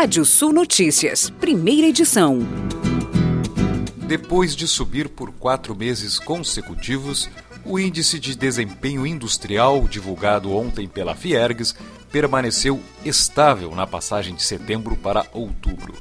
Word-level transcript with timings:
Rádio 0.00 0.24
Sul 0.24 0.52
Notícias, 0.52 1.28
primeira 1.28 1.88
edição. 1.88 2.38
Depois 4.06 4.54
de 4.54 4.68
subir 4.68 5.08
por 5.08 5.32
quatro 5.32 5.74
meses 5.74 6.20
consecutivos, 6.20 7.28
o 7.64 7.80
índice 7.80 8.20
de 8.20 8.36
desempenho 8.36 9.04
industrial 9.04 9.88
divulgado 9.88 10.54
ontem 10.54 10.86
pela 10.86 11.16
Fiergs 11.16 11.74
permaneceu 12.12 12.80
estável 13.04 13.74
na 13.74 13.88
passagem 13.88 14.36
de 14.36 14.44
setembro 14.44 14.94
para 14.94 15.26
outubro. 15.32 15.92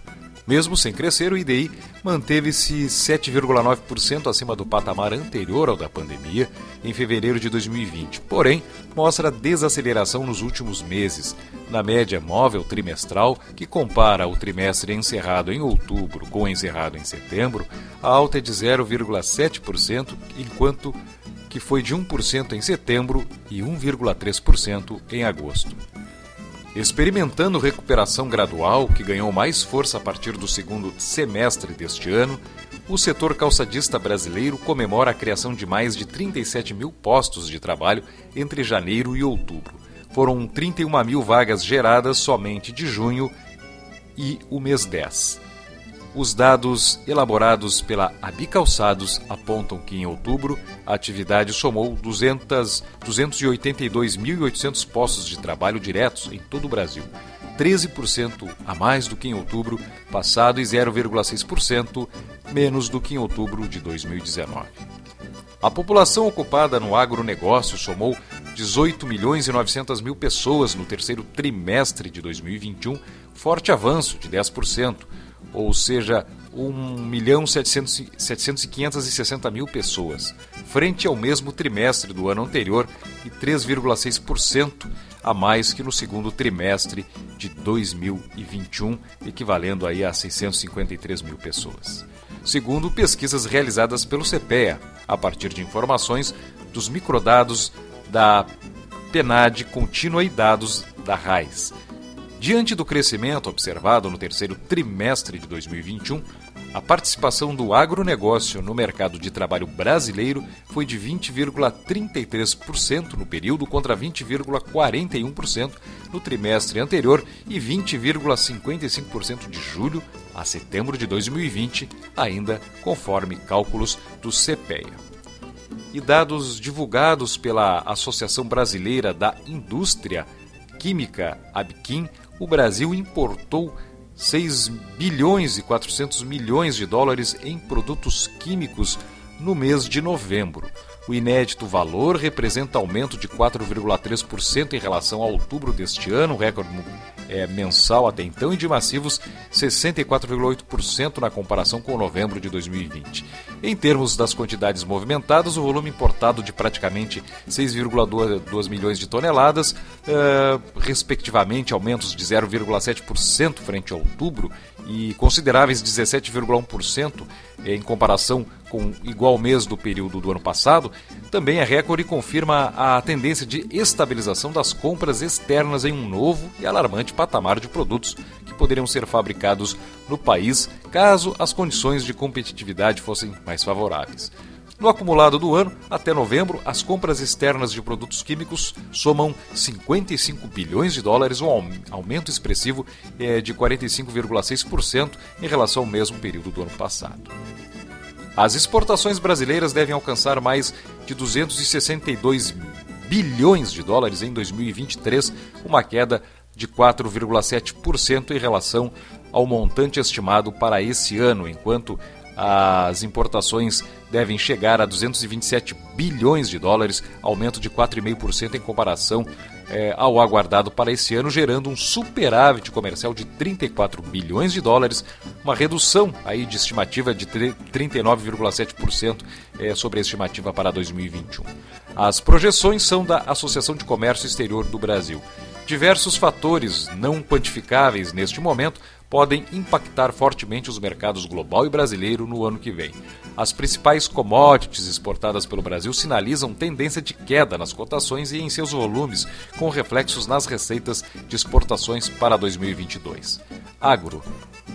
Mesmo 0.48 0.78
sem 0.78 0.94
crescer, 0.94 1.34
o 1.34 1.38
IDI 1.38 1.70
manteve-se 2.02 2.86
7,9% 2.86 4.30
acima 4.30 4.56
do 4.56 4.66
patamar 4.66 5.14
anterior 5.14 5.68
ao 5.68 5.76
da 5.76 5.90
pandemia, 5.90 6.50
em 6.86 6.94
fevereiro 6.94 7.38
de 7.38 7.50
2020. 7.50 8.22
Porém, 8.22 8.64
mostra 8.96 9.30
desaceleração 9.30 10.26
nos 10.26 10.42
últimos 10.42 10.82
meses. 10.82 11.36
Na 11.70 11.84
média 11.84 12.22
móvel 12.22 12.64
trimestral, 12.64 13.38
que 13.58 13.66
compara 13.66 14.26
o 14.26 14.38
trimestre 14.38 14.94
encerrado 14.94 15.52
em 15.52 15.60
outubro 15.60 16.26
com 16.28 16.44
o 16.44 16.48
encerrado 16.48 16.98
em 16.98 17.04
setembro, 17.04 17.68
a 18.02 18.08
alta 18.08 18.38
é 18.38 18.42
de 18.42 18.54
0,7%, 18.54 20.16
enquanto 20.38 20.96
que 21.50 21.60
foi 21.60 21.82
de 21.82 21.94
1% 21.94 22.54
em 22.54 22.62
setembro 22.62 23.28
e 23.52 23.62
1,3% 23.62 25.02
em 25.12 25.26
agosto. 25.26 25.76
Experimentando 26.78 27.58
recuperação 27.58 28.30
gradual, 28.30 28.88
que 28.88 29.04
ganhou 29.04 29.32
mais 29.32 29.64
força 29.64 29.98
a 29.98 30.00
partir 30.00 30.34
do 30.34 30.48
segundo 30.48 30.94
semestre 31.00 31.74
deste 31.74 32.12
ano, 32.12 32.40
o 32.88 33.00
setor 33.00 33.34
calçadista 33.34 33.98
brasileiro 33.98 34.60
comemora 34.60 35.10
a 35.10 35.14
criação 35.14 35.56
de 35.56 35.66
mais 35.66 35.96
de 35.96 36.06
37 36.06 36.76
mil 36.76 36.92
postos 36.92 37.50
de 37.50 37.60
trabalho 37.60 38.04
entre 38.36 38.64
janeiro 38.64 39.18
e 39.18 39.24
outubro. 39.24 39.74
Foram 40.12 40.46
31 40.46 41.04
mil 41.04 41.24
vagas 41.24 41.66
geradas 41.66 42.20
somente 42.20 42.72
de 42.72 42.86
junho 42.86 43.32
e 44.16 44.38
o 44.48 44.60
mês 44.60 44.86
10. 44.86 45.47
Os 46.18 46.34
dados 46.34 47.00
elaborados 47.06 47.80
pela 47.80 48.12
Abicalçados 48.20 49.22
apontam 49.30 49.78
que 49.78 49.96
em 49.96 50.08
outubro 50.08 50.58
a 50.84 50.96
atividade 50.96 51.54
somou 51.54 51.96
282.800 51.96 54.88
postos 54.88 55.28
de 55.28 55.38
trabalho 55.38 55.80
diretos 55.80 56.28
em 56.34 56.40
todo 56.40 56.66
o 56.66 56.70
Brasil, 56.70 57.04
13% 57.56 58.52
a 58.66 58.74
mais 58.74 59.08
do 59.08 59.16
que 59.16 59.28
em 59.28 59.36
outubro 59.36 59.80
passado 60.12 60.60
e 60.60 60.64
0,6% 60.64 62.10
menos 62.52 62.90
do 62.90 63.00
que 63.00 63.14
em 63.14 63.20
outubro 63.20 63.68
de 63.68 63.80
2019. 63.80 64.70
A 65.62 65.70
população 65.70 66.26
ocupada 66.26 66.80
no 66.80 66.96
agronegócio 66.96 67.78
somou 67.78 68.18
18 68.56 69.06
milhões 69.06 69.48
e 69.48 69.52
900 69.52 70.02
mil 70.02 70.16
pessoas 70.16 70.74
no 70.74 70.84
terceiro 70.84 71.24
trimestre 71.24 72.10
de 72.10 72.24
2021, 72.24 72.98
forte 73.36 73.72
avanço 73.72 74.18
de 74.18 74.28
10%, 74.28 74.96
ou 75.54 75.74
seja, 75.74 76.26
1 76.54 77.02
milhão 77.02 77.46
760 77.46 79.52
mil 79.52 79.66
pessoas, 79.66 80.34
frente 80.66 81.08
ao 81.08 81.16
mesmo 81.16 81.52
trimestre 81.52 82.14
do 82.14 82.30
ano 82.30 82.44
anterior 82.44 82.88
e 83.26 83.30
3,6% 83.30 84.90
a 85.24 85.34
mais 85.34 85.74
que 85.74 85.84
no 85.84 85.92
segundo 85.92 86.32
trimestre 86.32 87.06
de 87.38 87.50
2021, 87.50 88.98
equivalendo 89.26 89.86
aí 89.86 90.04
a 90.04 90.14
653 90.14 91.22
mil 91.22 91.38
pessoas. 91.38 92.06
Segundo 92.46 92.90
pesquisas 92.90 93.46
realizadas 93.46 94.06
pelo 94.06 94.24
CPEA, 94.24 94.80
a 95.08 95.18
partir 95.18 95.50
de 95.50 95.62
informações 95.62 96.34
dos 96.72 96.88
microdados 96.88 97.74
da 98.10 98.46
PNAD 99.12 99.66
contínua 99.66 100.24
e 100.24 100.30
dados 100.30 100.86
da 101.06 101.16
RAIS. 101.16 101.74
Diante 102.40 102.76
do 102.76 102.86
crescimento 102.86 103.50
observado 103.50 104.12
no 104.12 104.18
terceiro 104.18 104.56
trimestre 104.56 105.40
de 105.40 105.48
2021, 105.48 106.22
a 106.72 106.80
participação 106.80 107.56
do 107.56 107.74
agronegócio 107.74 108.62
no 108.62 108.76
mercado 108.76 109.18
de 109.18 109.32
trabalho 109.32 109.66
brasileiro 109.66 110.46
foi 110.66 110.86
de 110.86 111.00
20,33% 111.00 113.14
no 113.14 113.26
período 113.26 113.66
contra 113.66 113.98
20,41% 113.98 115.72
no 116.14 116.20
trimestre 116.20 116.80
anterior 116.80 117.26
e 117.48 117.60
20,55% 117.60 119.50
de 119.50 119.60
julho 119.60 120.04
a 120.36 120.46
setembro 120.46 120.96
de 120.96 121.08
2020, 121.08 121.90
ainda 122.16 122.62
conforme 122.84 123.38
cálculos 123.38 123.98
do 124.22 124.30
CPEA. 124.30 124.94
E 125.92 126.00
dados 126.00 126.60
divulgados 126.60 127.36
pela 127.36 127.80
Associação 127.80 128.46
Brasileira 128.46 129.12
da 129.12 129.34
Indústria 129.48 130.24
Química, 130.78 131.40
ABQIM, 131.54 132.08
o 132.40 132.48
Brasil 132.48 132.94
importou 132.94 133.76
6 134.16 134.70
bilhões 134.98 135.58
e 135.58 135.62
400 135.62 136.24
milhões 136.24 136.76
de 136.76 136.86
dólares 136.86 137.36
em 137.44 137.58
produtos 137.58 138.28
químicos 138.28 138.98
no 139.40 139.54
mês 139.54 139.88
de 139.88 140.02
novembro. 140.02 140.68
O 141.08 141.14
inédito 141.14 141.66
valor 141.66 142.16
representa 142.16 142.80
aumento 142.80 143.18
de 143.18 143.28
4,3% 143.28 144.74
em 144.74 144.80
relação 144.80 145.22
a 145.22 145.28
outubro 145.28 145.72
deste 145.72 146.12
ano, 146.12 146.36
recorde 146.36 146.70
é, 147.30 147.48
mensal 147.48 148.08
até 148.08 148.24
então, 148.24 148.54
e 148.54 148.58
de 148.58 148.68
massivos 148.68 149.20
64,8% 149.52 151.20
na 151.20 151.30
comparação 151.30 151.82
com 151.82 151.98
novembro 151.98 152.40
de 152.40 152.50
2020. 152.50 153.26
Em 153.62 153.76
termos 153.76 154.16
das 154.16 154.34
quantidades 154.34 154.84
movimentadas, 154.84 155.58
o 155.58 155.62
volume 155.62 155.90
importado 155.90 156.44
de 156.44 156.54
praticamente 156.54 157.24
6,2 157.50 158.70
milhões 158.70 159.00
de 159.00 159.08
toneladas, 159.08 159.72
uh, 159.72 160.62
respectivamente 160.80 161.74
aumentos 161.74 162.16
de 162.16 162.24
0,7% 162.24 163.60
frente 163.60 163.94
a 163.94 163.96
outubro 163.96 164.52
e 164.88 165.14
consideráveis 165.16 165.84
17,1% 165.84 167.24
em 167.66 167.82
comparação 167.82 168.46
com 168.70 168.94
igual 169.04 169.38
mês 169.38 169.66
do 169.66 169.78
período 169.78 170.20
do 170.20 170.32
ano 170.32 170.40
passado, 170.40 170.92
também 171.32 171.60
é 171.60 171.64
recorde 171.64 172.02
e 172.02 172.06
confirma 172.06 172.74
a 172.76 173.02
tendência 173.02 173.46
de 173.46 173.66
estabilização 173.72 174.52
das 174.52 174.74
compras 174.74 175.22
externas 175.22 175.86
em 175.86 175.92
um 175.92 176.08
novo 176.08 176.50
e 176.60 176.66
alarmante 176.66 177.14
patamar 177.14 177.60
de 177.60 177.68
produtos 177.68 178.16
que 178.46 178.54
poderiam 178.54 178.88
ser 178.88 179.06
fabricados 179.06 179.78
no 180.08 180.18
país 180.18 180.70
caso 180.92 181.36
as 181.40 181.54
condições 181.54 182.04
de 182.04 182.14
competitividade 182.14 183.02
fossem 183.02 183.34
mais 183.46 183.64
favoráveis. 183.64 184.32
No 184.80 184.90
acumulado 184.90 185.40
do 185.40 185.56
ano, 185.56 185.72
até 185.90 186.14
novembro, 186.14 186.62
as 186.64 186.84
compras 186.84 187.20
externas 187.20 187.72
de 187.72 187.82
produtos 187.82 188.22
químicos 188.22 188.76
somam 188.92 189.34
55 189.56 190.48
bilhões 190.48 190.94
de 190.94 191.02
dólares, 191.02 191.42
um 191.42 191.48
aumento 191.90 192.30
expressivo 192.30 192.86
é, 193.18 193.42
de 193.42 193.56
45,6% 193.56 195.14
em 195.42 195.48
relação 195.48 195.82
ao 195.82 195.90
mesmo 195.90 196.20
período 196.20 196.52
do 196.52 196.62
ano 196.62 196.72
passado. 196.72 197.32
As 198.36 198.54
exportações 198.54 199.18
brasileiras 199.18 199.74
devem 199.74 199.96
alcançar 199.96 200.40
mais 200.40 200.72
de 201.08 201.16
262 201.16 202.54
bilhões 203.10 203.74
de 203.74 203.82
dólares 203.82 204.22
em 204.22 204.32
2023, 204.32 205.34
uma 205.66 205.82
queda 205.82 206.22
de 206.56 206.68
4,7% 206.68 208.32
em 208.32 208.38
relação 208.38 208.92
ao 209.32 209.46
montante 209.46 210.00
estimado 210.00 210.52
para 210.52 210.82
esse 210.82 211.18
ano, 211.18 211.48
enquanto 211.48 212.00
as 212.38 213.02
importações 213.02 213.84
devem 214.12 214.38
chegar 214.38 214.80
a 214.80 214.86
227 214.86 215.76
bilhões 215.96 216.48
de 216.48 216.60
dólares, 216.60 217.04
aumento 217.20 217.60
de 217.60 217.68
4,5% 217.68 218.54
em 218.54 218.60
comparação 218.60 219.26
é, 219.70 219.94
ao 219.98 220.20
aguardado 220.22 220.70
para 220.70 220.92
esse 220.92 221.16
ano, 221.16 221.32
gerando 221.32 221.68
um 221.70 221.76
superávit 221.76 222.72
comercial 222.72 223.14
de 223.14 223.26
34 223.26 224.02
bilhões 224.04 224.54
de 224.54 224.62
dólares, 224.62 225.04
uma 225.44 225.56
redução 225.56 226.14
aí 226.24 226.46
de 226.46 226.56
estimativa 226.56 227.14
de 227.14 227.26
39,7% 227.26 229.24
é, 229.60 229.74
sobre 229.74 230.00
a 230.00 230.02
estimativa 230.02 230.54
para 230.54 230.72
2021. 230.72 231.44
As 231.96 232.20
projeções 232.20 232.84
são 232.84 233.04
da 233.04 233.24
Associação 233.26 233.76
de 233.76 233.84
Comércio 233.84 234.28
Exterior 234.28 234.64
do 234.64 234.78
Brasil. 234.78 235.20
Diversos 235.68 236.16
fatores 236.16 236.90
não 236.96 237.22
quantificáveis 237.22 238.14
neste 238.14 238.40
momento 238.40 238.80
podem 239.10 239.44
impactar 239.52 240.14
fortemente 240.14 240.70
os 240.70 240.80
mercados 240.80 241.26
global 241.26 241.66
e 241.66 241.70
brasileiro 241.70 242.26
no 242.26 242.46
ano 242.46 242.58
que 242.58 242.72
vem. 242.72 242.94
As 243.36 243.52
principais 243.52 244.08
commodities 244.08 244.88
exportadas 244.88 245.46
pelo 245.46 245.62
Brasil 245.62 245.92
sinalizam 245.92 246.54
tendência 246.54 247.02
de 247.02 247.14
queda 247.14 247.58
nas 247.58 247.74
cotações 247.74 248.32
e 248.32 248.40
em 248.40 248.50
seus 248.50 248.72
volumes, 248.72 249.28
com 249.60 249.68
reflexos 249.68 250.26
nas 250.26 250.46
receitas 250.46 251.04
de 251.28 251.36
exportações 251.36 252.08
para 252.08 252.38
2022. 252.38 253.42
Agro. 253.80 254.24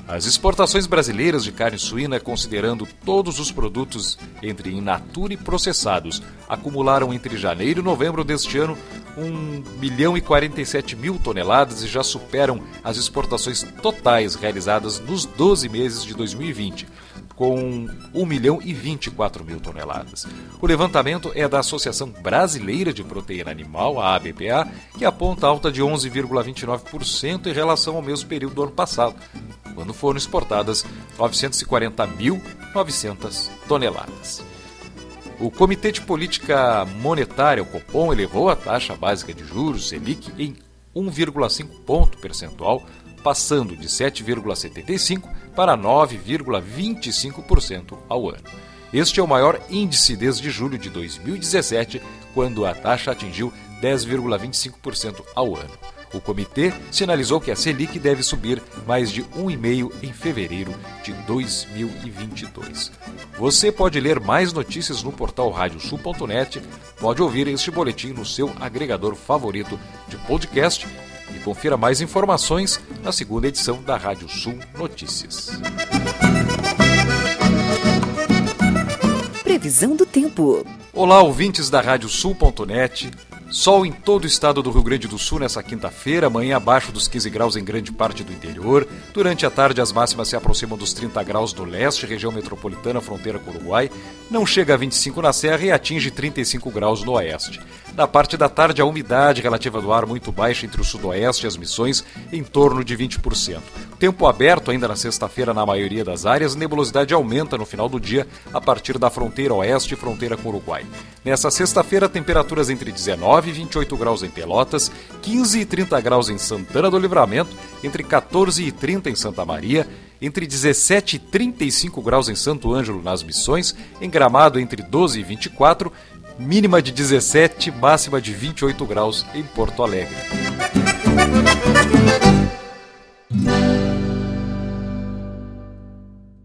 As 0.06 0.26
exportações 0.26 0.86
brasileiras 0.86 1.42
de 1.42 1.52
carne 1.52 1.78
suína, 1.78 2.20
considerando 2.20 2.86
todos 3.04 3.38
os 3.38 3.50
produtos 3.50 4.18
entre 4.42 4.70
in 4.70 4.80
natura 4.80 5.32
e 5.32 5.36
processados, 5.36 6.22
acumularam 6.48 7.14
entre 7.14 7.38
janeiro 7.38 7.80
e 7.80 7.84
novembro 7.84 8.24
deste 8.24 8.58
ano 8.58 8.76
1 9.16 9.78
milhão 9.78 10.16
e 10.16 10.20
47 10.20 10.96
mil 10.96 11.18
toneladas 11.18 11.82
e 11.82 11.88
já 11.88 12.02
superam 12.02 12.62
as 12.82 12.96
exportações 12.96 13.62
totais 13.82 14.34
realizadas 14.34 14.98
nos 15.00 15.24
12 15.24 15.68
meses 15.68 16.04
de 16.04 16.14
2020, 16.14 16.88
com 17.34 17.88
1 18.14 18.26
milhão 18.26 18.60
e 18.62 18.72
24 18.72 19.44
mil 19.44 19.60
toneladas. 19.60 20.26
O 20.60 20.66
levantamento 20.66 21.30
é 21.34 21.48
da 21.48 21.60
Associação 21.60 22.08
Brasileira 22.08 22.92
de 22.92 23.02
Proteína 23.02 23.50
Animal, 23.50 24.00
a 24.00 24.14
ABPA, 24.14 24.68
que 24.96 25.04
aponta 25.04 25.46
alta 25.46 25.70
de 25.70 25.82
11,29% 25.82 27.46
em 27.46 27.52
relação 27.52 27.96
ao 27.96 28.02
mesmo 28.02 28.28
período 28.28 28.54
do 28.54 28.62
ano 28.62 28.72
passado, 28.72 29.14
quando 29.74 29.94
foram 29.94 30.18
exportadas 30.18 30.84
940.900 31.18 33.50
toneladas. 33.66 34.51
O 35.42 35.50
Comitê 35.50 35.90
de 35.90 36.00
Política 36.00 36.86
Monetária, 37.00 37.64
o 37.64 37.66
Copom, 37.66 38.12
elevou 38.12 38.48
a 38.48 38.54
taxa 38.54 38.94
básica 38.94 39.34
de 39.34 39.44
juros, 39.44 39.88
Selic, 39.88 40.30
em 40.38 40.56
1,5 40.94 41.66
ponto 41.84 42.16
percentual, 42.18 42.80
passando 43.24 43.76
de 43.76 43.88
7,75% 43.88 45.24
para 45.56 45.76
9,25% 45.76 47.98
ao 48.08 48.28
ano. 48.28 48.44
Este 48.92 49.18
é 49.18 49.22
o 49.22 49.26
maior 49.26 49.60
índice 49.68 50.14
desde 50.14 50.48
julho 50.48 50.78
de 50.78 50.88
2017, 50.88 52.00
quando 52.32 52.64
a 52.64 52.72
taxa 52.72 53.10
atingiu 53.10 53.52
10,25% 53.82 55.24
ao 55.34 55.56
ano. 55.56 55.76
O 56.12 56.20
comitê 56.20 56.72
sinalizou 56.90 57.40
que 57.40 57.50
a 57.50 57.56
Selic 57.56 57.98
deve 57.98 58.22
subir 58.22 58.62
mais 58.86 59.10
de 59.10 59.22
1,5% 59.24 59.92
em 60.02 60.12
fevereiro 60.12 60.74
de 61.02 61.12
2022. 61.26 62.92
Você 63.38 63.72
pode 63.72 63.98
ler 63.98 64.20
mais 64.20 64.52
notícias 64.52 65.02
no 65.02 65.10
portal 65.10 65.50
radiosul.net, 65.50 66.62
pode 67.00 67.22
ouvir 67.22 67.48
este 67.48 67.70
boletim 67.70 68.08
no 68.08 68.26
seu 68.26 68.52
agregador 68.60 69.14
favorito 69.14 69.78
de 70.06 70.16
podcast 70.18 70.86
e 71.34 71.38
confira 71.40 71.76
mais 71.76 72.00
informações 72.00 72.78
na 73.02 73.10
segunda 73.10 73.48
edição 73.48 73.82
da 73.82 73.96
Rádio 73.96 74.28
Sul 74.28 74.58
Notícias. 74.76 75.50
Previsão 79.42 79.96
do 79.96 80.04
tempo. 80.04 80.66
Olá, 80.92 81.22
ouvintes 81.22 81.70
da 81.70 81.80
Radiosul.net. 81.80 83.10
Sol 83.52 83.84
em 83.84 83.92
todo 83.92 84.24
o 84.24 84.26
estado 84.26 84.62
do 84.62 84.70
Rio 84.70 84.82
Grande 84.82 85.06
do 85.06 85.18
Sul 85.18 85.40
nessa 85.40 85.62
quinta-feira, 85.62 86.28
amanhã 86.28 86.56
abaixo 86.56 86.90
dos 86.90 87.06
15 87.06 87.28
graus 87.28 87.54
em 87.54 87.62
grande 87.62 87.92
parte 87.92 88.24
do 88.24 88.32
interior. 88.32 88.88
Durante 89.12 89.44
a 89.44 89.50
tarde, 89.50 89.78
as 89.78 89.92
máximas 89.92 90.28
se 90.28 90.34
aproximam 90.34 90.78
dos 90.78 90.94
30 90.94 91.22
graus 91.22 91.52
no 91.52 91.64
leste, 91.64 92.06
região 92.06 92.32
metropolitana, 92.32 93.02
fronteira 93.02 93.38
com 93.38 93.50
o 93.50 93.54
Uruguai. 93.54 93.90
Não 94.30 94.46
chega 94.46 94.72
a 94.72 94.76
25 94.78 95.20
na 95.20 95.34
serra 95.34 95.66
e 95.66 95.70
atinge 95.70 96.10
35 96.10 96.70
graus 96.70 97.04
no 97.04 97.12
oeste. 97.12 97.60
Na 97.94 98.06
parte 98.06 98.38
da 98.38 98.48
tarde, 98.48 98.80
a 98.80 98.86
umidade 98.86 99.42
relativa 99.42 99.78
do 99.80 99.92
ar 99.92 100.06
muito 100.06 100.32
baixa 100.32 100.64
entre 100.64 100.80
o 100.80 100.84
sudoeste 100.84 101.44
e 101.44 101.46
as 101.46 101.58
missões, 101.58 102.02
em 102.32 102.42
torno 102.42 102.82
de 102.82 102.96
20%. 102.96 103.60
Tempo 103.98 104.26
aberto 104.26 104.70
ainda 104.70 104.88
na 104.88 104.96
sexta-feira 104.96 105.52
na 105.52 105.66
maioria 105.66 106.02
das 106.02 106.24
áreas, 106.24 106.56
nebulosidade 106.56 107.12
aumenta 107.12 107.58
no 107.58 107.66
final 107.66 107.90
do 107.90 108.00
dia 108.00 108.26
a 108.52 108.60
partir 108.60 108.98
da 108.98 109.10
fronteira 109.10 109.52
oeste 109.52 109.92
e 109.92 109.96
fronteira 109.96 110.38
com 110.38 110.48
o 110.48 110.52
Uruguai. 110.52 110.86
Nessa 111.22 111.50
sexta-feira, 111.50 112.08
temperaturas 112.08 112.70
entre 112.70 112.90
19 112.90 113.50
e 113.50 113.52
28 113.52 113.96
graus 113.96 114.22
em 114.22 114.30
Pelotas, 114.30 114.90
15 115.20 115.60
e 115.60 115.64
30 115.66 116.00
graus 116.00 116.30
em 116.30 116.38
Santana 116.38 116.90
do 116.90 116.98
Livramento, 116.98 117.54
entre 117.84 118.02
14 118.02 118.64
e 118.64 118.72
30 118.72 119.10
em 119.10 119.14
Santa 119.14 119.44
Maria, 119.44 119.86
entre 120.20 120.46
17 120.46 121.16
e 121.16 121.18
35 121.18 122.00
graus 122.00 122.28
em 122.28 122.34
Santo 122.34 122.72
Ângelo 122.72 123.02
nas 123.02 123.22
Missões, 123.22 123.74
em 124.00 124.08
Gramado 124.08 124.58
entre 124.58 124.80
12 124.82 125.20
e 125.20 125.22
24, 125.22 125.92
mínima 126.38 126.80
de 126.80 126.92
17, 126.92 127.70
máxima 127.70 128.20
de 128.20 128.32
28 128.32 128.86
graus 128.86 129.26
em 129.34 129.42
Porto 129.42 129.82
Alegre. 129.82 130.16